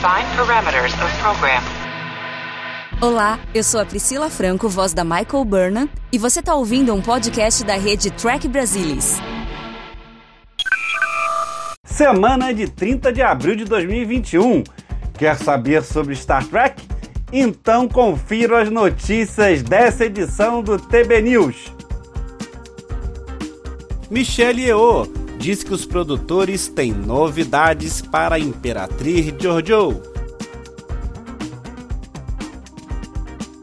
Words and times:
Define 0.00 0.24
parameters 0.34 0.94
of 0.94 1.14
program. 1.20 1.62
Olá, 3.02 3.38
eu 3.54 3.62
sou 3.62 3.78
a 3.78 3.84
Priscila 3.84 4.30
Franco, 4.30 4.66
voz 4.66 4.94
da 4.94 5.04
Michael 5.04 5.44
Burnham, 5.44 5.90
e 6.10 6.16
você 6.16 6.40
está 6.40 6.54
ouvindo 6.54 6.94
um 6.94 7.02
podcast 7.02 7.62
da 7.64 7.74
rede 7.74 8.10
Track 8.10 8.48
Brasilis. 8.48 9.18
Semana 11.84 12.54
de 12.54 12.66
30 12.66 13.12
de 13.12 13.20
abril 13.20 13.54
de 13.54 13.66
2021. 13.66 14.64
Quer 15.18 15.36
saber 15.36 15.82
sobre 15.82 16.16
Star 16.16 16.46
Trek? 16.46 16.82
Então 17.30 17.86
confira 17.86 18.62
as 18.62 18.70
notícias 18.70 19.62
dessa 19.62 20.06
edição 20.06 20.62
do 20.62 20.78
TB 20.78 21.20
News. 21.20 21.56
Michelle 24.08 24.62
Yeoh 24.62 25.19
diz 25.40 25.64
que 25.64 25.72
os 25.72 25.86
produtores 25.86 26.68
têm 26.68 26.92
novidades 26.92 28.02
para 28.02 28.36
a 28.36 28.38
Imperatriz 28.38 29.34
Jojo. 29.40 30.02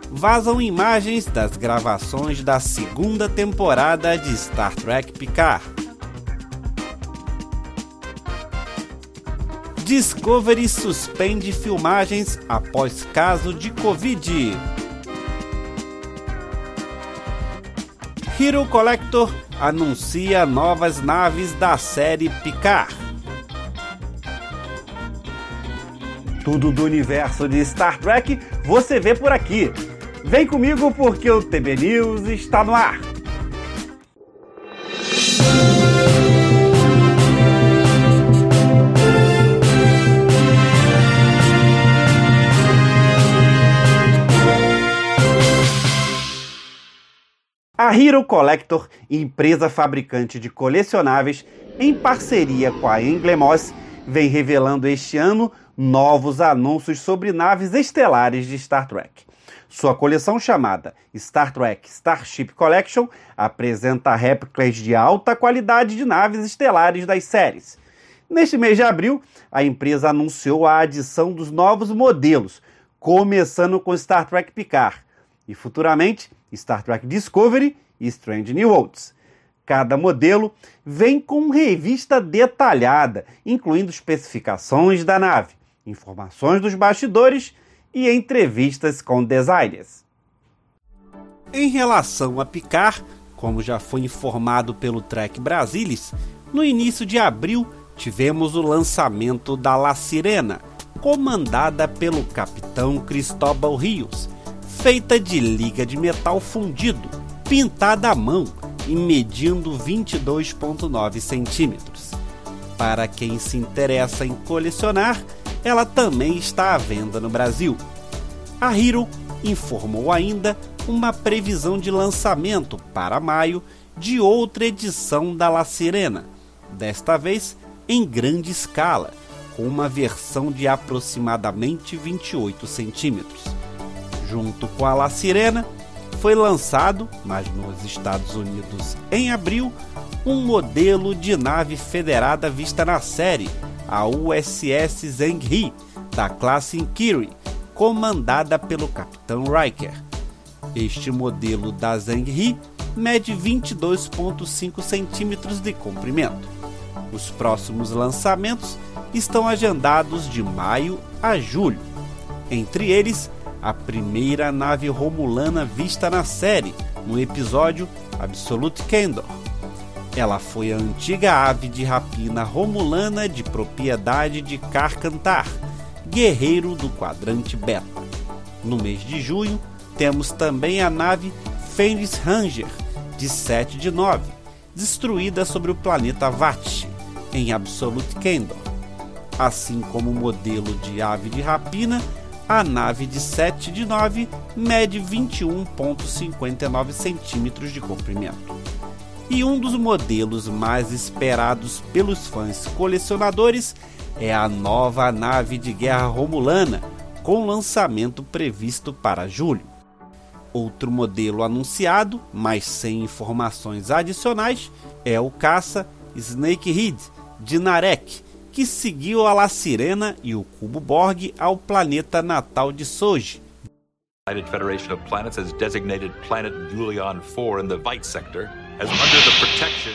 Vazam 0.09 0.59
imagens 0.59 1.25
das 1.25 1.55
gravações 1.55 2.43
da 2.43 2.59
segunda 2.59 3.29
temporada 3.29 4.17
de 4.17 4.35
Star 4.35 4.73
Trek 4.73 5.11
Picard. 5.11 5.63
Discovery 9.85 10.67
suspende 10.67 11.51
filmagens 11.51 12.39
após 12.49 13.05
caso 13.13 13.53
de 13.53 13.69
Covid. 13.69 14.57
Hero 18.39 18.67
Collector 18.67 19.33
anuncia 19.59 20.45
novas 20.45 21.01
naves 21.01 21.53
da 21.53 21.75
série 21.75 22.29
Picard. 22.29 22.95
Tudo 26.43 26.71
do 26.71 26.85
universo 26.85 27.49
de 27.49 27.65
Star 27.65 27.97
Trek 27.97 28.39
você 28.63 28.99
vê 28.99 29.15
por 29.15 29.31
aqui. 29.31 29.71
Vem 30.23 30.45
comigo 30.45 30.93
porque 30.93 31.31
o 31.31 31.41
TB 31.41 31.75
News 31.77 32.27
está 32.27 32.63
no 32.63 32.75
ar. 32.75 33.06
A 47.87 47.97
Hero 47.97 48.21
Collector, 48.25 48.89
empresa 49.09 49.69
fabricante 49.69 50.41
de 50.41 50.49
colecionáveis, 50.49 51.45
em 51.79 51.93
parceria 51.93 52.69
com 52.69 52.85
a 52.85 53.01
Englemoss, 53.01 53.73
vem 54.05 54.27
revelando 54.27 54.89
este 54.89 55.15
ano 55.15 55.49
novos 55.77 56.41
anúncios 56.41 56.99
sobre 56.99 57.31
naves 57.31 57.73
estelares 57.73 58.45
de 58.45 58.59
Star 58.59 58.89
Trek. 58.89 59.23
Sua 59.69 59.95
coleção 59.95 60.37
chamada 60.37 60.93
Star 61.15 61.53
Trek 61.53 61.87
Starship 61.87 62.47
Collection 62.47 63.07
apresenta 63.37 64.13
réplicas 64.17 64.75
de 64.75 64.93
alta 64.93 65.33
qualidade 65.33 65.95
de 65.95 66.03
naves 66.03 66.43
estelares 66.43 67.05
das 67.05 67.23
séries. 67.23 67.79
Neste 68.29 68.57
mês 68.57 68.75
de 68.75 68.83
abril, 68.83 69.21
a 69.49 69.63
empresa 69.63 70.09
anunciou 70.09 70.67
a 70.67 70.79
adição 70.79 71.31
dos 71.31 71.49
novos 71.49 71.89
modelos, 71.89 72.61
começando 72.99 73.79
com 73.79 73.95
Star 73.95 74.27
Trek 74.27 74.51
Picard 74.51 74.97
e 75.47 75.55
futuramente 75.55 76.29
Star 76.55 76.83
Trek 76.83 77.05
Discovery 77.05 77.75
e 77.99 78.07
Strange 78.07 78.53
New 78.53 78.69
Worlds. 78.69 79.13
Cada 79.65 79.97
modelo 79.97 80.53
vem 80.85 81.19
com 81.19 81.49
revista 81.49 82.21
detalhada, 82.21 83.25
incluindo 83.45 83.91
especificações 83.91 85.03
da 85.03 85.19
nave, 85.19 85.55
informações 85.85 86.61
dos 86.61 86.73
bastidores 86.73 87.53
e 87.93 88.09
entrevistas 88.09 89.01
com 89.01 89.23
designers. 89.23 90.05
Em 91.51 91.67
relação 91.67 92.39
a 92.39 92.45
Picard, 92.45 93.03
como 93.35 93.61
já 93.61 93.79
foi 93.79 94.01
informado 94.01 94.73
pelo 94.73 95.01
Trek 95.01 95.39
Brasilis, 95.39 96.13
no 96.53 96.63
início 96.63 97.05
de 97.05 97.19
abril 97.19 97.67
tivemos 97.95 98.55
o 98.55 98.61
lançamento 98.61 99.57
da 99.57 99.75
La 99.75 99.95
Sirena, 99.95 100.61
comandada 101.01 101.87
pelo 101.87 102.23
capitão 102.25 102.99
Cristóbal 102.99 103.75
Rios, 103.75 104.29
feita 104.87 105.19
de 105.19 105.41
liga 105.41 105.85
de 105.85 105.97
metal 105.97 106.39
fundido, 106.39 107.09
pintada 107.49 108.09
à 108.09 108.15
mão 108.15 108.45
e 108.87 108.95
medindo 108.95 109.77
22,9 109.77 111.19
centímetros. 111.19 112.11
Para 112.77 113.05
quem 113.05 113.37
se 113.37 113.57
interessa 113.57 114.25
em 114.25 114.33
colecionar, 114.33 115.21
ela 115.61 115.85
também 115.85 116.37
está 116.37 116.73
à 116.73 116.77
venda 116.77 117.19
no 117.19 117.29
Brasil. 117.29 117.75
A 118.61 118.79
Hero 118.79 119.09
informou 119.43 120.09
ainda 120.09 120.57
uma 120.87 121.11
previsão 121.11 121.77
de 121.77 121.91
lançamento 121.91 122.77
para 122.93 123.19
maio 123.19 123.61
de 123.97 124.21
outra 124.21 124.67
edição 124.67 125.35
da 125.35 125.49
La 125.49 125.65
Sirena, 125.65 126.23
desta 126.71 127.17
vez 127.17 127.57
em 127.89 128.05
grande 128.05 128.51
escala, 128.51 129.11
com 129.53 129.63
uma 129.63 129.89
versão 129.89 130.49
de 130.49 130.65
aproximadamente 130.65 131.97
28 131.97 132.65
centímetros 132.65 133.56
junto 134.29 134.67
com 134.69 134.85
a 134.85 134.93
La 134.93 135.09
Sirena, 135.09 135.65
foi 136.21 136.35
lançado, 136.35 137.07
mas 137.23 137.47
nos 137.53 137.83
Estados 137.83 138.35
Unidos 138.35 138.97
em 139.11 139.31
abril, 139.31 139.71
um 140.25 140.41
modelo 140.41 141.13
de 141.13 141.37
nave 141.37 141.77
federada 141.77 142.49
vista 142.49 142.83
na 142.83 142.99
série, 142.99 143.49
a 143.87 144.05
USS 144.05 145.07
Zheng 145.07 145.73
da 146.15 146.27
classe 146.27 146.77
Inquiry, 146.77 147.29
comandada 147.73 148.57
pelo 148.57 148.87
Capitão 148.87 149.43
Riker. 149.43 149.93
Este 150.75 151.11
modelo 151.11 151.71
da 151.71 151.97
Zheng 151.97 152.57
mede 152.95 153.33
22,5 153.33 154.81
centímetros 154.81 155.59
de 155.59 155.71
comprimento. 155.73 156.49
Os 157.13 157.29
próximos 157.29 157.91
lançamentos 157.91 158.77
estão 159.13 159.47
agendados 159.47 160.27
de 160.29 160.41
maio 160.43 160.99
a 161.21 161.37
julho. 161.37 161.79
Entre 162.49 162.89
eles, 162.89 163.29
a 163.61 163.73
primeira 163.73 164.51
nave 164.51 164.87
romulana 164.87 165.65
vista 165.65 166.09
na 166.09 166.23
série, 166.23 166.73
no 167.05 167.19
episódio 167.19 167.87
Absolute 168.19 168.83
Candor. 168.83 169.25
Ela 170.15 170.39
foi 170.39 170.73
a 170.73 170.77
antiga 170.77 171.33
ave 171.33 171.67
de 171.67 171.83
rapina 171.83 172.43
romulana 172.43 173.29
de 173.29 173.43
propriedade 173.43 174.41
de 174.41 174.57
Carcantar, 174.57 175.47
guerreiro 176.07 176.75
do 176.75 176.89
quadrante 176.89 177.55
Beta. 177.55 177.85
No 178.63 178.77
mês 178.77 179.01
de 179.01 179.21
junho, 179.21 179.59
temos 179.97 180.31
também 180.31 180.81
a 180.81 180.89
nave 180.89 181.31
Fenris 181.75 182.15
Ranger, 182.15 182.67
de 183.17 183.29
7 183.29 183.77
de 183.77 183.91
9, 183.91 184.23
destruída 184.75 185.45
sobre 185.45 185.71
o 185.71 185.75
planeta 185.75 186.29
Vat, 186.29 186.85
em 187.33 187.51
Absolute 187.51 188.15
Candor. 188.15 188.57
Assim 189.37 189.81
como 189.81 190.09
o 190.09 190.15
modelo 190.15 190.73
de 190.79 191.01
ave 191.01 191.29
de 191.29 191.41
rapina 191.41 192.01
a 192.47 192.63
nave 192.63 193.05
de 193.05 193.19
7 193.19 193.71
de 193.71 193.85
9 193.85 194.29
mede 194.55 195.01
21,59 195.01 196.91
centímetros 196.91 197.71
de 197.71 197.81
comprimento. 197.81 198.55
E 199.29 199.43
um 199.43 199.59
dos 199.59 199.75
modelos 199.75 200.47
mais 200.47 200.91
esperados 200.91 201.83
pelos 201.91 202.27
fãs 202.27 202.65
colecionadores 202.77 203.75
é 204.19 204.33
a 204.33 204.47
nova 204.47 205.11
nave 205.11 205.57
de 205.57 205.73
guerra 205.73 206.07
romulana, 206.07 206.81
com 207.23 207.45
lançamento 207.45 208.23
previsto 208.23 208.93
para 208.93 209.27
julho. 209.27 209.65
Outro 210.53 210.89
modelo 210.89 211.43
anunciado, 211.43 212.21
mas 212.33 212.63
sem 212.63 213.03
informações 213.03 213.91
adicionais, 213.91 214.71
é 215.03 215.19
o 215.19 215.29
caça 215.29 215.85
Snakehead 216.15 216.97
de 217.39 217.59
Narek, 217.59 218.23
que 218.57 218.65
seguiu 218.65 219.27
a 219.27 219.33
La 219.33 219.47
Sirena 219.47 220.15
e 220.23 220.33
o 220.33 220.43
Cubo 220.43 220.79
Borg 220.79 221.31
ao 221.37 221.55
planeta 221.55 222.23
natal 222.23 222.71
de 222.71 222.85
Soji. 222.85 223.39
United 224.27 224.49
Federation 224.49 224.93
of 224.95 225.03
Planets 225.07 225.37
has 225.37 225.53
designated 225.53 226.11
planet 226.27 226.51
Julian 226.71 227.21
4 227.35 227.63
in 227.63 227.67
the 227.67 227.77
Vite 227.77 228.03
sector 228.03 228.49
as 228.79 228.89
under 228.89 229.23
the 229.23 229.39
protection 229.39 229.93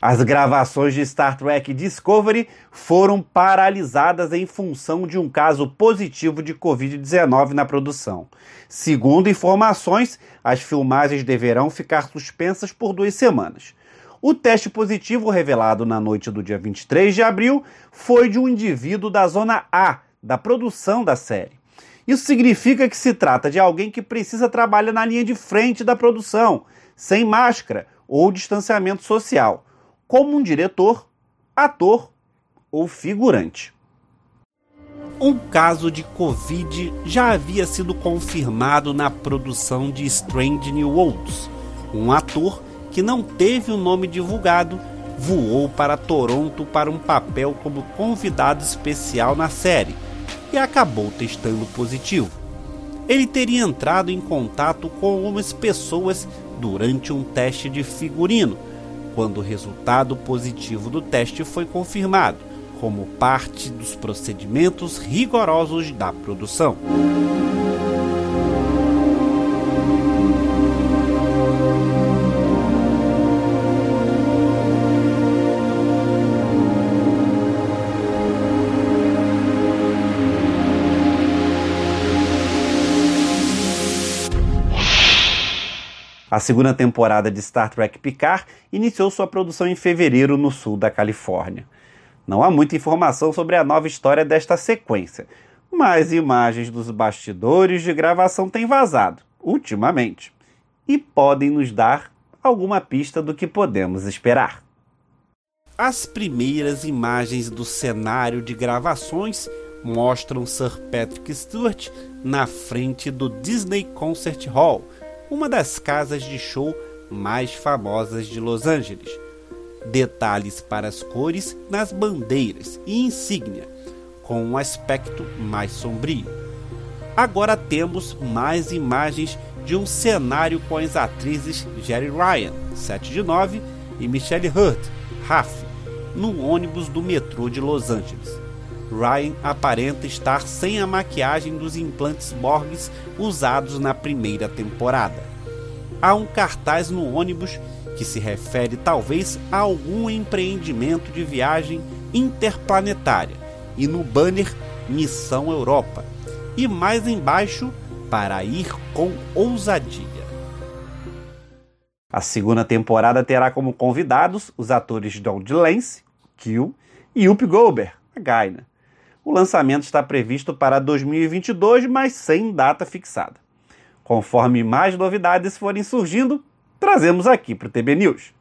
as 0.00 0.22
gravações 0.22 0.94
de 0.94 1.04
Star 1.04 1.36
Trek 1.36 1.72
Discovery 1.72 2.46
foram 2.70 3.20
paralisadas 3.20 4.32
em 4.32 4.46
função 4.46 5.06
de 5.06 5.18
um 5.18 5.30
caso 5.30 5.66
positivo 5.66 6.42
de 6.42 6.54
Covid-19 6.54 7.52
na 7.52 7.64
produção. 7.64 8.28
Segundo 8.68 9.30
informações, 9.30 10.20
as 10.44 10.60
filmagens 10.60 11.24
deverão 11.24 11.70
ficar 11.70 12.02
suspensas 12.02 12.70
por 12.70 12.92
duas 12.92 13.14
semanas. 13.14 13.74
O 14.26 14.32
teste 14.32 14.70
positivo 14.70 15.28
revelado 15.28 15.84
na 15.84 16.00
noite 16.00 16.30
do 16.30 16.42
dia 16.42 16.56
23 16.56 17.14
de 17.14 17.22
abril 17.22 17.62
foi 17.92 18.26
de 18.26 18.38
um 18.38 18.48
indivíduo 18.48 19.10
da 19.10 19.28
zona 19.28 19.66
A 19.70 19.98
da 20.22 20.38
produção 20.38 21.04
da 21.04 21.14
série. 21.14 21.60
Isso 22.06 22.24
significa 22.24 22.88
que 22.88 22.96
se 22.96 23.12
trata 23.12 23.50
de 23.50 23.58
alguém 23.58 23.90
que 23.90 24.00
precisa 24.00 24.48
trabalhar 24.48 24.92
na 24.94 25.04
linha 25.04 25.22
de 25.22 25.34
frente 25.34 25.84
da 25.84 25.94
produção, 25.94 26.64
sem 26.96 27.22
máscara 27.22 27.86
ou 28.08 28.32
distanciamento 28.32 29.02
social, 29.02 29.66
como 30.08 30.34
um 30.38 30.42
diretor, 30.42 31.06
ator 31.54 32.10
ou 32.72 32.88
figurante. 32.88 33.74
Um 35.20 35.36
caso 35.36 35.90
de 35.90 36.02
Covid 36.02 36.94
já 37.04 37.32
havia 37.32 37.66
sido 37.66 37.94
confirmado 37.94 38.94
na 38.94 39.10
produção 39.10 39.90
de 39.90 40.06
Strange 40.06 40.72
New 40.72 40.88
Worlds. 40.88 41.50
Um 41.92 42.10
ator 42.10 42.62
que 42.94 43.02
não 43.02 43.22
teve 43.22 43.72
o 43.72 43.76
nome 43.76 44.06
divulgado 44.06 44.80
voou 45.18 45.68
para 45.68 45.96
Toronto 45.96 46.64
para 46.64 46.88
um 46.88 46.98
papel 46.98 47.54
como 47.60 47.82
convidado 47.96 48.62
especial 48.62 49.34
na 49.34 49.48
série 49.48 49.96
e 50.52 50.56
acabou 50.56 51.10
testando 51.10 51.66
positivo. 51.66 52.30
Ele 53.08 53.26
teria 53.26 53.64
entrado 53.64 54.10
em 54.10 54.20
contato 54.20 54.88
com 54.88 55.06
algumas 55.08 55.52
pessoas 55.52 56.26
durante 56.60 57.12
um 57.12 57.24
teste 57.24 57.68
de 57.68 57.82
figurino, 57.82 58.56
quando 59.14 59.38
o 59.38 59.42
resultado 59.42 60.14
positivo 60.14 60.88
do 60.88 61.02
teste 61.02 61.42
foi 61.42 61.64
confirmado, 61.64 62.38
como 62.80 63.06
parte 63.06 63.70
dos 63.70 63.96
procedimentos 63.96 64.98
rigorosos 64.98 65.90
da 65.90 66.12
produção. 66.12 66.76
A 86.34 86.40
segunda 86.40 86.74
temporada 86.74 87.30
de 87.30 87.40
Star 87.40 87.70
Trek 87.70 87.96
Picard 87.96 88.44
iniciou 88.72 89.08
sua 89.08 89.24
produção 89.24 89.68
em 89.68 89.76
fevereiro 89.76 90.36
no 90.36 90.50
sul 90.50 90.76
da 90.76 90.90
Califórnia. 90.90 91.64
Não 92.26 92.42
há 92.42 92.50
muita 92.50 92.74
informação 92.74 93.32
sobre 93.32 93.54
a 93.54 93.62
nova 93.62 93.86
história 93.86 94.24
desta 94.24 94.56
sequência, 94.56 95.28
mas 95.70 96.12
imagens 96.12 96.70
dos 96.70 96.90
bastidores 96.90 97.84
de 97.84 97.94
gravação 97.94 98.50
têm 98.50 98.66
vazado, 98.66 99.22
ultimamente, 99.40 100.32
e 100.88 100.98
podem 100.98 101.50
nos 101.50 101.70
dar 101.70 102.10
alguma 102.42 102.80
pista 102.80 103.22
do 103.22 103.32
que 103.32 103.46
podemos 103.46 104.04
esperar. 104.04 104.60
As 105.78 106.04
primeiras 106.04 106.82
imagens 106.82 107.48
do 107.48 107.64
cenário 107.64 108.42
de 108.42 108.54
gravações 108.54 109.48
mostram 109.84 110.44
Sir 110.44 110.80
Patrick 110.90 111.32
Stewart 111.32 111.90
na 112.24 112.44
frente 112.44 113.08
do 113.08 113.28
Disney 113.28 113.84
Concert 113.84 114.46
Hall 114.48 114.82
uma 115.30 115.48
das 115.48 115.78
casas 115.78 116.22
de 116.22 116.38
show 116.38 116.74
mais 117.10 117.54
famosas 117.54 118.26
de 118.26 118.40
Los 118.40 118.66
Angeles. 118.66 119.10
Detalhes 119.86 120.60
para 120.60 120.88
as 120.88 121.02
cores 121.02 121.56
nas 121.70 121.92
bandeiras 121.92 122.80
e 122.86 123.04
insígnia, 123.04 123.68
com 124.22 124.42
um 124.42 124.56
aspecto 124.56 125.24
mais 125.38 125.72
sombrio. 125.72 126.26
Agora 127.16 127.56
temos 127.56 128.16
mais 128.20 128.72
imagens 128.72 129.38
de 129.64 129.76
um 129.76 129.86
cenário 129.86 130.60
com 130.68 130.76
as 130.76 130.96
atrizes 130.96 131.66
Jerry 131.82 132.10
Ryan, 132.10 132.52
7 132.74 133.10
de 133.10 133.22
9, 133.22 133.62
e 134.00 134.08
Michelle 134.08 134.48
Hurt, 134.48 134.80
Raf, 135.26 135.64
no 136.14 136.40
ônibus 136.40 136.88
do 136.88 137.02
metrô 137.02 137.48
de 137.48 137.60
Los 137.60 137.90
Angeles. 137.90 138.43
Ryan 138.90 139.34
aparenta 139.42 140.06
estar 140.06 140.42
sem 140.42 140.80
a 140.80 140.86
maquiagem 140.86 141.56
dos 141.56 141.76
implantes 141.76 142.32
Borgs 142.32 142.90
usados 143.18 143.78
na 143.78 143.94
primeira 143.94 144.48
temporada. 144.48 145.22
Há 146.00 146.14
um 146.14 146.26
cartaz 146.26 146.90
no 146.90 147.14
ônibus 147.14 147.58
que 147.96 148.04
se 148.04 148.18
refere 148.18 148.76
talvez 148.76 149.38
a 149.50 149.58
algum 149.58 150.10
empreendimento 150.10 151.10
de 151.12 151.24
viagem 151.24 151.80
interplanetária 152.12 153.36
e 153.76 153.86
no 153.86 154.02
banner 154.04 154.52
Missão 154.88 155.50
Europa 155.50 156.04
e 156.56 156.68
mais 156.68 157.08
embaixo 157.08 157.72
para 158.10 158.44
ir 158.44 158.66
com 158.92 159.12
ousadia. 159.34 160.24
A 162.12 162.20
segunda 162.20 162.64
temporada 162.64 163.24
terá 163.24 163.50
como 163.50 163.72
convidados 163.72 164.52
os 164.56 164.70
atores 164.70 165.18
Don 165.18 165.42
Lance, 165.50 166.02
Kill, 166.36 166.74
e 167.14 167.28
Up 167.28 167.44
Goldberg, 167.44 167.92
a 168.14 168.20
Gaina. 168.20 168.66
O 169.24 169.32
lançamento 169.32 169.84
está 169.84 170.02
previsto 170.02 170.52
para 170.52 170.78
2022, 170.78 171.86
mas 171.86 172.12
sem 172.12 172.52
data 172.52 172.84
fixada. 172.84 173.36
Conforme 174.02 174.62
mais 174.62 174.98
novidades 174.98 175.56
forem 175.56 175.82
surgindo, 175.82 176.44
trazemos 176.78 177.26
aqui 177.26 177.54
para 177.54 177.68
o 177.68 177.70
TB 177.70 177.94
News. 177.94 178.34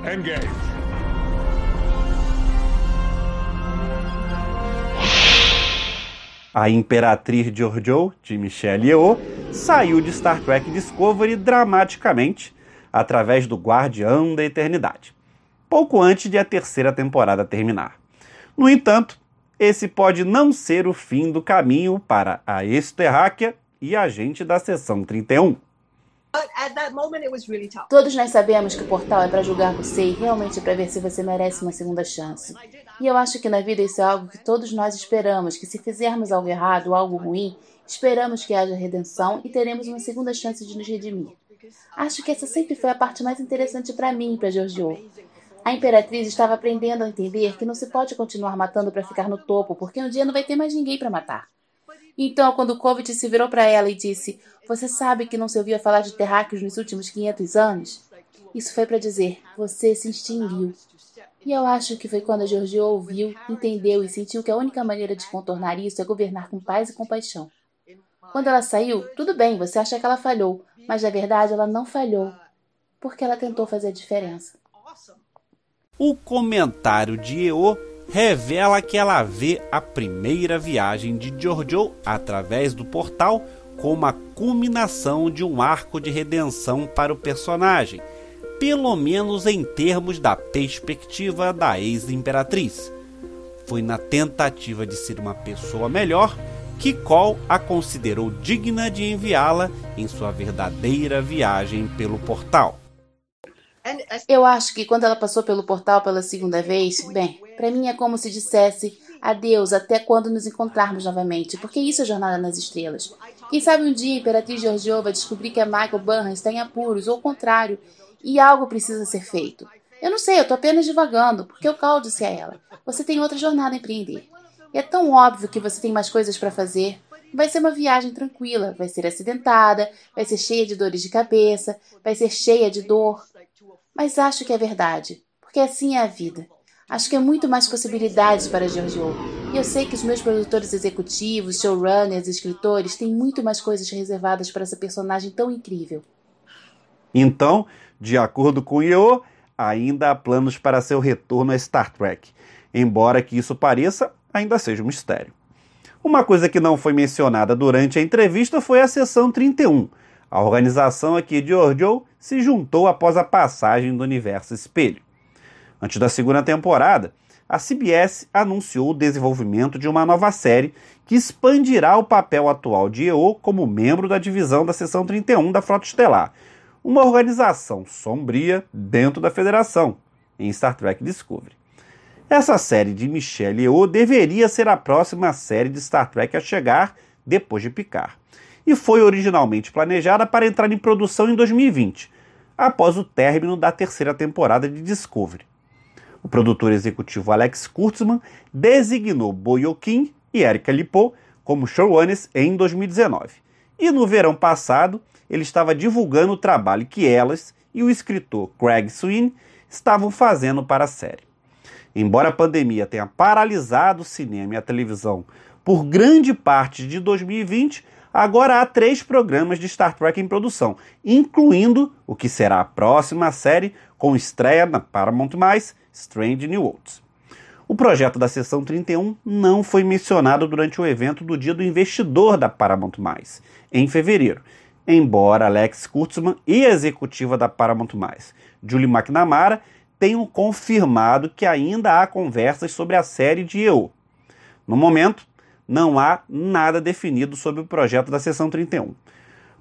Engage. 0.00 0.48
A 6.54 6.70
Imperatriz 6.70 7.54
Giorgio, 7.54 8.12
de 8.22 8.38
Michelle 8.38 8.88
Yeoh, 8.88 9.18
saiu 9.52 10.00
de 10.00 10.10
Star 10.10 10.40
Trek 10.40 10.68
Discovery 10.70 11.36
dramaticamente 11.36 12.56
através 12.90 13.46
do 13.46 13.56
Guardião 13.56 14.34
da 14.34 14.42
Eternidade, 14.42 15.14
pouco 15.68 16.00
antes 16.00 16.30
de 16.30 16.38
a 16.38 16.44
terceira 16.44 16.90
temporada 16.90 17.44
terminar. 17.44 17.98
No 18.58 18.68
entanto, 18.68 19.16
esse 19.56 19.86
pode 19.86 20.24
não 20.24 20.50
ser 20.50 20.88
o 20.88 20.92
fim 20.92 21.30
do 21.30 21.40
caminho 21.40 22.00
para 22.00 22.42
a 22.44 22.64
ex-terráquea 22.64 23.54
e 23.80 23.94
agente 23.94 24.44
da 24.44 24.58
seção 24.58 25.04
31. 25.04 25.54
Todos 27.88 28.16
nós 28.16 28.32
sabemos 28.32 28.74
que 28.74 28.82
o 28.82 28.88
portal 28.88 29.22
é 29.22 29.28
para 29.28 29.44
julgar 29.44 29.72
você 29.72 30.06
e 30.06 30.10
realmente 30.12 30.60
para 30.60 30.74
ver 30.74 30.88
se 30.88 30.98
você 30.98 31.22
merece 31.22 31.62
uma 31.62 31.70
segunda 31.70 32.02
chance. 32.02 32.52
E 33.00 33.06
eu 33.06 33.16
acho 33.16 33.40
que 33.40 33.48
na 33.48 33.60
vida 33.60 33.80
isso 33.80 34.00
é 34.00 34.04
algo 34.04 34.26
que 34.26 34.38
todos 34.38 34.72
nós 34.72 34.96
esperamos, 34.96 35.56
que 35.56 35.64
se 35.64 35.78
fizermos 35.78 36.32
algo 36.32 36.48
errado 36.48 36.88
ou 36.88 36.96
algo 36.96 37.16
ruim, 37.16 37.56
esperamos 37.86 38.44
que 38.44 38.54
haja 38.54 38.74
redenção 38.74 39.40
e 39.44 39.50
teremos 39.50 39.86
uma 39.86 40.00
segunda 40.00 40.34
chance 40.34 40.66
de 40.66 40.76
nos 40.76 40.88
redimir. 40.88 41.28
Acho 41.96 42.24
que 42.24 42.32
essa 42.32 42.46
sempre 42.46 42.74
foi 42.74 42.90
a 42.90 42.94
parte 42.96 43.22
mais 43.22 43.38
interessante 43.38 43.92
para 43.92 44.12
mim 44.12 44.34
e 44.34 44.36
para 44.36 44.50
Giorgio. 44.50 44.98
A 45.64 45.72
imperatriz 45.72 46.26
estava 46.26 46.54
aprendendo 46.54 47.04
a 47.04 47.08
entender 47.08 47.56
que 47.56 47.64
não 47.64 47.74
se 47.74 47.86
pode 47.88 48.14
continuar 48.14 48.56
matando 48.56 48.90
para 48.90 49.06
ficar 49.06 49.28
no 49.28 49.38
topo, 49.38 49.74
porque 49.74 50.02
um 50.02 50.08
dia 50.08 50.24
não 50.24 50.32
vai 50.32 50.44
ter 50.44 50.56
mais 50.56 50.74
ninguém 50.74 50.98
para 50.98 51.10
matar. 51.10 51.48
Então, 52.16 52.52
quando 52.52 52.70
o 52.70 52.78
Covid 52.78 53.14
se 53.14 53.28
virou 53.28 53.48
para 53.48 53.64
ela 53.64 53.88
e 53.88 53.94
disse: 53.94 54.40
Você 54.66 54.88
sabe 54.88 55.26
que 55.26 55.38
não 55.38 55.48
se 55.48 55.58
ouvia 55.58 55.78
falar 55.78 56.00
de 56.00 56.12
terráqueos 56.12 56.62
nos 56.62 56.76
últimos 56.76 57.10
500 57.10 57.56
anos? 57.56 58.00
Isso 58.54 58.74
foi 58.74 58.86
para 58.86 58.98
dizer: 58.98 59.40
Você 59.56 59.94
se 59.94 60.10
extinguiu. 60.10 60.74
E 61.46 61.52
eu 61.52 61.64
acho 61.64 61.96
que 61.96 62.08
foi 62.08 62.20
quando 62.20 62.42
a 62.42 62.46
Georgia 62.46 62.84
ouviu, 62.84 63.34
entendeu 63.48 64.02
e 64.02 64.08
sentiu 64.08 64.42
que 64.42 64.50
a 64.50 64.56
única 64.56 64.82
maneira 64.82 65.14
de 65.14 65.26
contornar 65.26 65.78
isso 65.78 66.02
é 66.02 66.04
governar 66.04 66.50
com 66.50 66.58
paz 66.58 66.90
e 66.90 66.92
compaixão. 66.92 67.50
Quando 68.32 68.48
ela 68.48 68.60
saiu, 68.62 69.06
tudo 69.14 69.34
bem, 69.34 69.56
você 69.56 69.78
acha 69.78 69.98
que 69.98 70.04
ela 70.04 70.16
falhou, 70.16 70.64
mas 70.86 71.02
na 71.02 71.10
verdade 71.10 71.52
ela 71.52 71.66
não 71.66 71.86
falhou, 71.86 72.32
porque 73.00 73.24
ela 73.24 73.36
tentou 73.36 73.66
fazer 73.66 73.88
a 73.88 73.92
diferença. 73.92 74.58
O 76.00 76.14
comentário 76.14 77.16
de 77.16 77.46
EO 77.46 77.76
revela 78.08 78.80
que 78.80 78.96
ela 78.96 79.24
vê 79.24 79.60
a 79.72 79.80
primeira 79.80 80.56
viagem 80.56 81.16
de 81.16 81.34
Giorgio 81.36 81.92
através 82.06 82.72
do 82.72 82.84
portal 82.84 83.44
como 83.78 84.06
a 84.06 84.12
culminação 84.12 85.28
de 85.28 85.42
um 85.42 85.60
arco 85.60 86.00
de 86.00 86.08
redenção 86.08 86.86
para 86.86 87.12
o 87.12 87.16
personagem, 87.16 88.00
pelo 88.60 88.94
menos 88.94 89.44
em 89.44 89.64
termos 89.64 90.20
da 90.20 90.36
perspectiva 90.36 91.52
da 91.52 91.80
ex-imperatriz. 91.80 92.92
Foi 93.66 93.82
na 93.82 93.98
tentativa 93.98 94.86
de 94.86 94.94
ser 94.94 95.18
uma 95.18 95.34
pessoa 95.34 95.88
melhor 95.88 96.38
que 96.78 96.92
Cole 96.92 97.36
a 97.48 97.58
considerou 97.58 98.30
digna 98.30 98.88
de 98.88 99.02
enviá-la 99.02 99.68
em 99.96 100.06
sua 100.06 100.30
verdadeira 100.30 101.20
viagem 101.20 101.88
pelo 101.98 102.20
portal. 102.20 102.78
Eu 104.28 104.44
acho 104.44 104.74
que 104.74 104.84
quando 104.84 105.04
ela 105.04 105.16
passou 105.16 105.42
pelo 105.42 105.62
portal 105.62 106.00
pela 106.00 106.22
segunda 106.22 106.62
vez, 106.62 107.00
bem, 107.12 107.40
para 107.56 107.70
mim 107.70 107.88
é 107.88 107.94
como 107.94 108.18
se 108.18 108.30
dissesse 108.30 109.00
adeus 109.20 109.72
até 109.72 109.98
quando 109.98 110.30
nos 110.30 110.46
encontrarmos 110.46 111.04
novamente, 111.04 111.56
porque 111.56 111.80
isso 111.80 112.02
é 112.02 112.04
Jornada 112.04 112.38
nas 112.38 112.56
Estrelas. 112.56 113.14
Quem 113.50 113.60
sabe 113.60 113.84
um 113.84 113.92
dia 113.92 114.14
a 114.14 114.18
Imperatriz 114.18 114.60
Georgiou 114.60 115.02
vai 115.02 115.12
descobrir 115.12 115.50
que 115.50 115.60
a 115.60 115.66
Michael 115.66 115.98
Burnham 115.98 116.32
está 116.32 116.52
em 116.52 116.60
apuros, 116.60 117.08
ou 117.08 117.18
o 117.18 117.22
contrário, 117.22 117.78
e 118.22 118.38
algo 118.38 118.66
precisa 118.66 119.04
ser 119.04 119.24
feito. 119.24 119.66
Eu 120.00 120.10
não 120.10 120.18
sei, 120.18 120.38
eu 120.38 120.46
tô 120.46 120.54
apenas 120.54 120.84
divagando, 120.84 121.46
porque 121.46 121.68
o 121.68 121.74
Cal 121.74 122.00
disse 122.00 122.24
a 122.24 122.30
ela: 122.30 122.60
você 122.84 123.02
tem 123.02 123.20
outra 123.20 123.38
jornada 123.38 123.74
a 123.74 123.78
empreender. 123.78 124.28
E 124.72 124.78
é 124.78 124.82
tão 124.82 125.12
óbvio 125.12 125.48
que 125.48 125.60
você 125.60 125.80
tem 125.80 125.92
mais 125.92 126.10
coisas 126.10 126.36
para 126.36 126.50
fazer. 126.50 127.00
Vai 127.32 127.48
ser 127.48 127.58
uma 127.58 127.70
viagem 127.70 128.12
tranquila, 128.12 128.74
vai 128.78 128.88
ser 128.88 129.06
acidentada, 129.06 129.90
vai 130.14 130.24
ser 130.24 130.38
cheia 130.38 130.64
de 130.64 130.76
dores 130.76 131.02
de 131.02 131.08
cabeça, 131.08 131.78
vai 132.02 132.14
ser 132.14 132.30
cheia 132.30 132.70
de 132.70 132.82
dor. 132.82 133.26
Mas 133.98 134.16
acho 134.16 134.44
que 134.44 134.52
é 134.52 134.56
verdade, 134.56 135.24
porque 135.40 135.58
assim 135.58 135.96
é 135.96 136.02
a 136.02 136.06
vida. 136.06 136.46
Acho 136.88 137.10
que 137.10 137.16
há 137.16 137.20
muito 137.20 137.48
mais 137.48 137.66
possibilidades 137.66 138.46
para 138.46 138.68
Giorgio. 138.68 139.12
E 139.52 139.56
eu 139.56 139.64
sei 139.64 139.86
que 139.86 139.96
os 139.96 140.04
meus 140.04 140.22
produtores 140.22 140.72
executivos, 140.72 141.58
showrunners, 141.58 142.28
escritores 142.28 142.94
têm 142.94 143.12
muito 143.12 143.42
mais 143.42 143.60
coisas 143.60 143.90
reservadas 143.90 144.52
para 144.52 144.62
essa 144.62 144.76
personagem 144.76 145.32
tão 145.32 145.50
incrível. 145.50 146.04
Então, 147.12 147.66
de 148.00 148.16
acordo 148.16 148.62
com 148.62 148.80
Yo, 148.80 149.20
ainda 149.58 150.12
há 150.12 150.14
planos 150.14 150.56
para 150.56 150.80
seu 150.80 151.00
retorno 151.00 151.50
a 151.50 151.58
Star 151.58 151.92
Trek. 151.92 152.30
Embora 152.72 153.20
que 153.20 153.36
isso 153.36 153.56
pareça 153.56 154.12
ainda 154.32 154.60
seja 154.60 154.84
um 154.84 154.86
mistério. 154.86 155.34
Uma 156.04 156.22
coisa 156.22 156.48
que 156.48 156.60
não 156.60 156.76
foi 156.76 156.92
mencionada 156.92 157.56
durante 157.56 157.98
a 157.98 158.02
entrevista 158.02 158.60
foi 158.60 158.80
a 158.80 158.86
sessão 158.86 159.32
31. 159.32 159.88
A 160.30 160.42
organização 160.42 161.16
aqui 161.16 161.40
de 161.40 161.48
Giorgio 161.48 162.04
se 162.18 162.42
juntou 162.42 162.86
após 162.86 163.16
a 163.16 163.24
passagem 163.24 163.96
do 163.96 164.02
Universo 164.02 164.52
Espelho. 164.52 165.00
Antes 165.80 165.98
da 165.98 166.08
segunda 166.08 166.42
temporada, 166.42 167.14
a 167.48 167.58
CBS 167.58 168.28
anunciou 168.32 168.90
o 168.90 168.94
desenvolvimento 168.94 169.78
de 169.78 169.88
uma 169.88 170.04
nova 170.04 170.30
série 170.30 170.74
que 171.06 171.14
expandirá 171.14 171.96
o 171.96 172.04
papel 172.04 172.48
atual 172.48 172.90
de 172.90 173.04
EO 173.04 173.34
como 173.36 173.66
membro 173.66 174.06
da 174.06 174.18
divisão 174.18 174.66
da 174.66 174.74
Seção 174.74 175.06
31 175.06 175.50
da 175.50 175.62
Frota 175.62 175.86
Estelar, 175.86 176.32
uma 176.84 177.04
organização 177.04 177.86
sombria 177.86 178.64
dentro 178.72 179.20
da 179.20 179.30
Federação, 179.30 179.96
em 180.38 180.52
Star 180.52 180.74
Trek 180.74 181.02
Discovery. 181.02 181.56
Essa 182.28 182.58
série 182.58 182.92
de 182.92 183.08
Michelle 183.08 183.62
Yeoh 183.62 183.86
deveria 183.86 184.48
ser 184.48 184.68
a 184.68 184.76
próxima 184.76 185.32
série 185.32 185.70
de 185.70 185.80
Star 185.80 186.10
Trek 186.10 186.36
a 186.36 186.40
chegar 186.40 186.94
depois 187.26 187.62
de 187.62 187.70
Picard, 187.70 188.12
e 188.68 188.76
foi 188.76 189.00
originalmente 189.00 189.72
planejada 189.72 190.26
para 190.26 190.46
entrar 190.46 190.70
em 190.70 190.76
produção 190.76 191.26
em 191.26 191.34
2020, 191.34 192.12
após 192.56 192.98
o 192.98 193.02
término 193.02 193.56
da 193.56 193.72
terceira 193.72 194.12
temporada 194.12 194.68
de 194.68 194.82
Discovery. 194.82 195.46
O 196.22 196.28
produtor 196.28 196.70
executivo 196.70 197.32
Alex 197.32 197.66
Kurtzman 197.66 198.20
designou 198.52 199.32
Boyokin 199.32 200.12
e 200.34 200.42
Erika 200.42 200.70
Lipo 200.70 201.14
como 201.42 201.66
showrunners 201.66 202.28
em 202.34 202.56
2019. 202.56 203.36
E 203.78 203.90
no 203.90 204.06
verão 204.06 204.34
passado, 204.34 205.00
ele 205.30 205.44
estava 205.44 205.74
divulgando 205.74 206.34
o 206.34 206.36
trabalho 206.36 206.84
que 206.84 207.06
elas 207.06 207.54
e 207.72 207.82
o 207.82 207.88
escritor 207.88 208.50
Craig 208.58 208.90
Sweeney 208.90 209.32
estavam 209.66 210.10
fazendo 210.10 210.62
para 210.62 210.84
a 210.84 210.88
série. 210.88 211.26
Embora 211.96 212.28
a 212.28 212.32
pandemia 212.32 212.84
tenha 212.84 213.06
paralisado 213.06 214.02
o 214.02 214.04
cinema 214.04 214.52
e 214.52 214.56
a 214.58 214.62
televisão 214.62 215.24
por 215.64 215.86
grande 215.86 216.34
parte 216.34 216.86
de 216.86 217.00
2020, 217.00 217.82
agora 218.12 218.60
há 218.60 218.66
três 218.66 219.02
programas 219.02 219.58
de 219.58 219.68
Star 219.68 219.94
Trek 219.94 220.20
em 220.20 220.28
produção, 220.28 220.76
incluindo 221.04 221.92
o 222.06 222.14
que 222.14 222.28
será 222.28 222.60
a 222.60 222.64
próxima 222.64 223.30
série 223.32 223.74
com 223.96 224.16
estreia 224.16 224.66
na 224.66 224.80
Paramount+, 224.80 225.30
Strange 225.92 226.46
New 226.46 226.62
Worlds. 226.62 227.02
O 227.66 227.74
projeto 227.74 228.18
da 228.18 228.28
Sessão 228.28 228.64
31 228.64 229.14
não 229.22 229.62
foi 229.62 229.84
mencionado 229.84 230.48
durante 230.48 230.80
o 230.80 230.86
evento 230.86 231.22
do 231.22 231.36
Dia 231.36 231.52
do 231.52 231.62
Investidor 231.62 232.38
da 232.38 232.48
Paramount+, 232.48 232.94
em 233.70 233.86
fevereiro, 233.86 234.40
embora 234.86 235.44
Alex 235.44 235.86
Kurtzman 235.86 236.36
e 236.46 236.64
a 236.64 236.70
executiva 236.70 237.36
da 237.36 237.46
Paramount+, 237.46 237.90
Julie 238.66 238.88
McNamara, 238.88 239.60
tenham 239.98 240.24
confirmado 240.26 241.28
que 241.28 241.44
ainda 241.44 242.00
há 242.00 242.06
conversas 242.06 242.72
sobre 242.72 242.96
a 242.96 243.02
série 243.02 243.44
de 243.44 243.58
EO. 243.60 243.90
No 244.66 244.74
momento, 244.74 245.27
não 245.68 245.98
há 245.98 246.22
nada 246.28 246.80
definido 246.80 247.36
sobre 247.36 247.60
o 247.60 247.66
projeto 247.66 248.10
da 248.10 248.18
Sessão 248.18 248.48
31. 248.48 248.94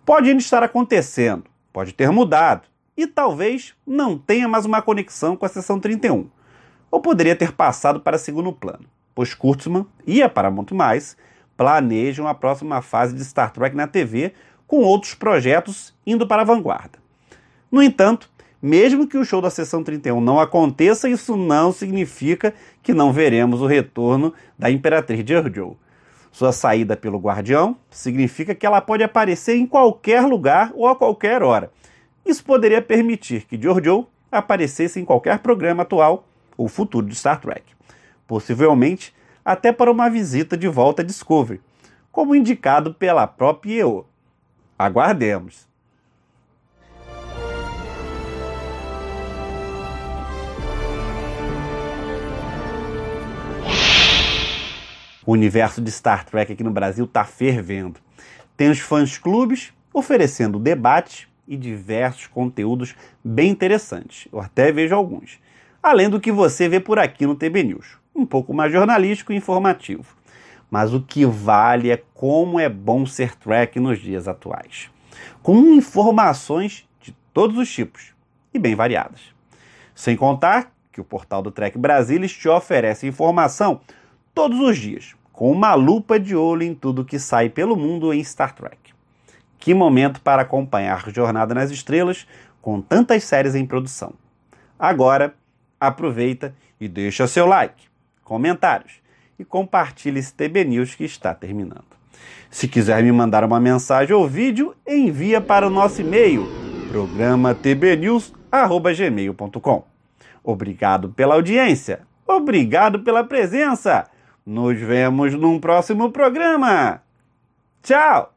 Pode 0.06 0.30
ainda 0.30 0.42
estar 0.42 0.64
acontecendo, 0.64 1.44
pode 1.74 1.94
ter 1.94 2.10
mudado, 2.10 2.68
e 2.96 3.06
talvez 3.06 3.76
não 3.86 4.18
tenha 4.18 4.48
mais 4.48 4.66
uma 4.66 4.82
conexão 4.82 5.36
com 5.36 5.46
a 5.46 5.50
Sessão 5.50 5.80
31 5.80 6.30
ou 6.90 7.02
poderia 7.02 7.36
ter 7.36 7.52
passado 7.52 8.00
para 8.00 8.18
segundo 8.18 8.52
plano, 8.52 8.86
pois 9.14 9.34
Kurtzman 9.34 9.86
e 10.06 10.24
a 10.24 10.30
Paramount+, 10.30 10.68
planejam 11.56 12.28
a 12.28 12.34
próxima 12.34 12.82
fase 12.82 13.16
de 13.16 13.24
Star 13.24 13.52
Trek 13.52 13.76
na 13.76 13.88
TV 13.88 14.34
com 14.66 14.78
outros 14.78 15.14
projetos 15.14 15.94
indo 16.06 16.28
para 16.28 16.42
a 16.42 16.46
vanguarda. 16.46 17.00
No 17.72 17.82
entanto, 17.82 18.30
mesmo 18.62 19.08
que 19.08 19.18
o 19.18 19.26
show 19.26 19.42
da 19.42 19.50
Sessão 19.50 19.84
31 19.84 20.20
não 20.22 20.40
aconteça, 20.40 21.10
isso 21.10 21.36
não 21.36 21.72
significa 21.72 22.54
que 22.82 22.94
não 22.94 23.14
veremos 23.14 23.62
o 23.62 23.68
retorno 23.68 24.34
da 24.58 24.72
Imperatriz 24.72 25.24
Georgiou. 25.26 25.78
Sua 26.31 26.51
saída 26.51 26.96
pelo 26.96 27.17
Guardião 27.17 27.77
significa 27.89 28.53
que 28.53 28.65
ela 28.65 28.81
pode 28.81 29.03
aparecer 29.03 29.55
em 29.55 29.65
qualquer 29.65 30.22
lugar 30.22 30.72
ou 30.75 30.88
a 30.88 30.96
qualquer 30.96 31.41
hora. 31.41 31.72
Isso 32.25 32.43
poderia 32.43 32.81
permitir 32.81 33.46
que 33.46 33.60
Georgiou 33.60 34.10
aparecesse 34.31 35.00
em 35.00 35.05
qualquer 35.05 35.39
programa 35.39 35.84
atual 35.84 36.27
o 36.57 36.67
futuro 36.67 37.07
de 37.07 37.15
Star 37.15 37.39
Trek. 37.39 37.63
Possivelmente 38.27 39.15
até 39.43 39.72
para 39.72 39.91
uma 39.91 40.10
visita 40.10 40.57
de 40.57 40.67
volta 40.67 41.01
a 41.01 41.05
Discovery, 41.05 41.62
como 42.12 42.36
indicado 42.36 42.93
pela 42.93 43.25
própria 43.25 43.81
EO. 43.81 44.05
Aguardemos. 44.77 45.67
O 55.27 55.34
universo 55.34 55.81
de 55.81 55.91
Star 55.91 56.24
Trek 56.24 56.53
aqui 56.53 56.63
no 56.63 56.72
Brasil 56.72 57.03
está 57.03 57.25
fervendo. 57.25 58.00
Tem 58.55 58.69
os 58.69 58.79
fãs 58.79 59.17
clubes 59.17 59.74
oferecendo 59.93 60.57
debate 60.57 61.27
e 61.46 61.57
diversos 61.57 62.27
conteúdos 62.27 62.96
bem 63.22 63.50
interessantes. 63.51 64.29
Eu 64.31 64.39
até 64.39 64.72
vejo 64.72 64.96
alguns 64.96 65.38
além 65.84 66.10
do 66.10 66.19
que 66.22 66.31
você 66.31 66.69
vê 66.69 66.79
por 66.79 66.98
aqui 66.98 67.25
no 67.25 67.36
TB 67.36 67.63
News. 67.63 67.98
Um 68.15 68.25
pouco 68.25 68.53
mais 68.53 68.72
jornalístico 68.72 69.34
e 69.34 69.36
informativo. 69.36 70.15
Mas 70.72 70.93
o 70.93 71.01
que 71.01 71.25
vale 71.25 71.91
é 71.91 72.01
como 72.13 72.57
é 72.57 72.69
bom 72.69 73.05
ser 73.05 73.36
track 73.36 73.81
nos 73.81 74.00
dias 74.00 74.29
atuais. 74.29 74.89
Com 75.43 75.57
informações 75.74 76.88
de 77.01 77.13
todos 77.34 77.57
os 77.57 77.69
tipos 77.69 78.13
e 78.53 78.60
bem 78.60 78.75
variadas. 78.75 79.19
Sem 79.93 80.15
contar 80.15 80.72
que 80.89 81.01
o 81.01 81.05
portal 81.05 81.41
do 81.41 81.51
Trek 81.51 81.77
Brasilis 81.77 82.31
te 82.31 82.48
oferece 82.48 83.05
informação 83.05 83.81
todos 84.38 84.60
os 84.60 84.77
dias, 84.77 85.15
com 85.34 85.51
uma 85.51 85.74
lupa 85.74 86.20
de 86.20 86.36
olho 86.36 86.62
em 86.62 86.75
tudo 86.75 87.03
que 87.03 87.17
sai 87.17 87.50
pelo 87.50 87.75
mundo 87.75 88.13
em 88.13 88.24
Star 88.24 88.53
Trek. 88.53 88.77
Que 89.58 89.74
momento 89.74 90.22
para 90.22 90.44
acompanhar 90.44 91.10
Jornada 91.10 91.56
nas 91.56 91.72
Estrelas 91.72 92.27
com 92.62 92.79
tantas 92.79 93.24
séries 93.24 93.56
em 93.56 93.65
produção. 93.65 94.13
Agora, 94.77 95.34
aproveita 95.79 96.53
e 96.79 96.88
deixa 96.88 97.25
seu 97.25 97.48
like, 97.48 97.88
comentários 98.24 99.01
e 99.39 99.44
compartilhe 99.44 100.20
esse 100.20 100.36
TB 100.36 100.65
News 100.65 100.94
que 100.94 101.03
está 101.03 101.34
terminando. 101.34 101.98
Se 102.51 102.67
quiser 102.67 103.01
me 103.01 103.12
mandar 103.12 103.44
uma 103.44 103.60
mensagem 103.60 104.15
ou 104.15 104.27
vídeo, 104.27 104.75
envia 104.88 105.41
para 105.41 105.65
o 105.65 105.72
nosso 105.72 106.01
e-mail, 106.01 106.48
programa 106.91 107.56
tbnews@gmail.com. 107.56 109.84
Obrigado 110.44 111.10
pela 111.10 111.34
audiência. 111.34 112.01
Obrigado 112.27 113.00
pela 113.00 113.24
presença. 113.24 114.08
Nos 114.48 114.80
vemos 114.80 115.34
num 115.34 115.60
próximo 115.60 116.10
programa. 116.10 117.01
Tchau! 117.84 118.37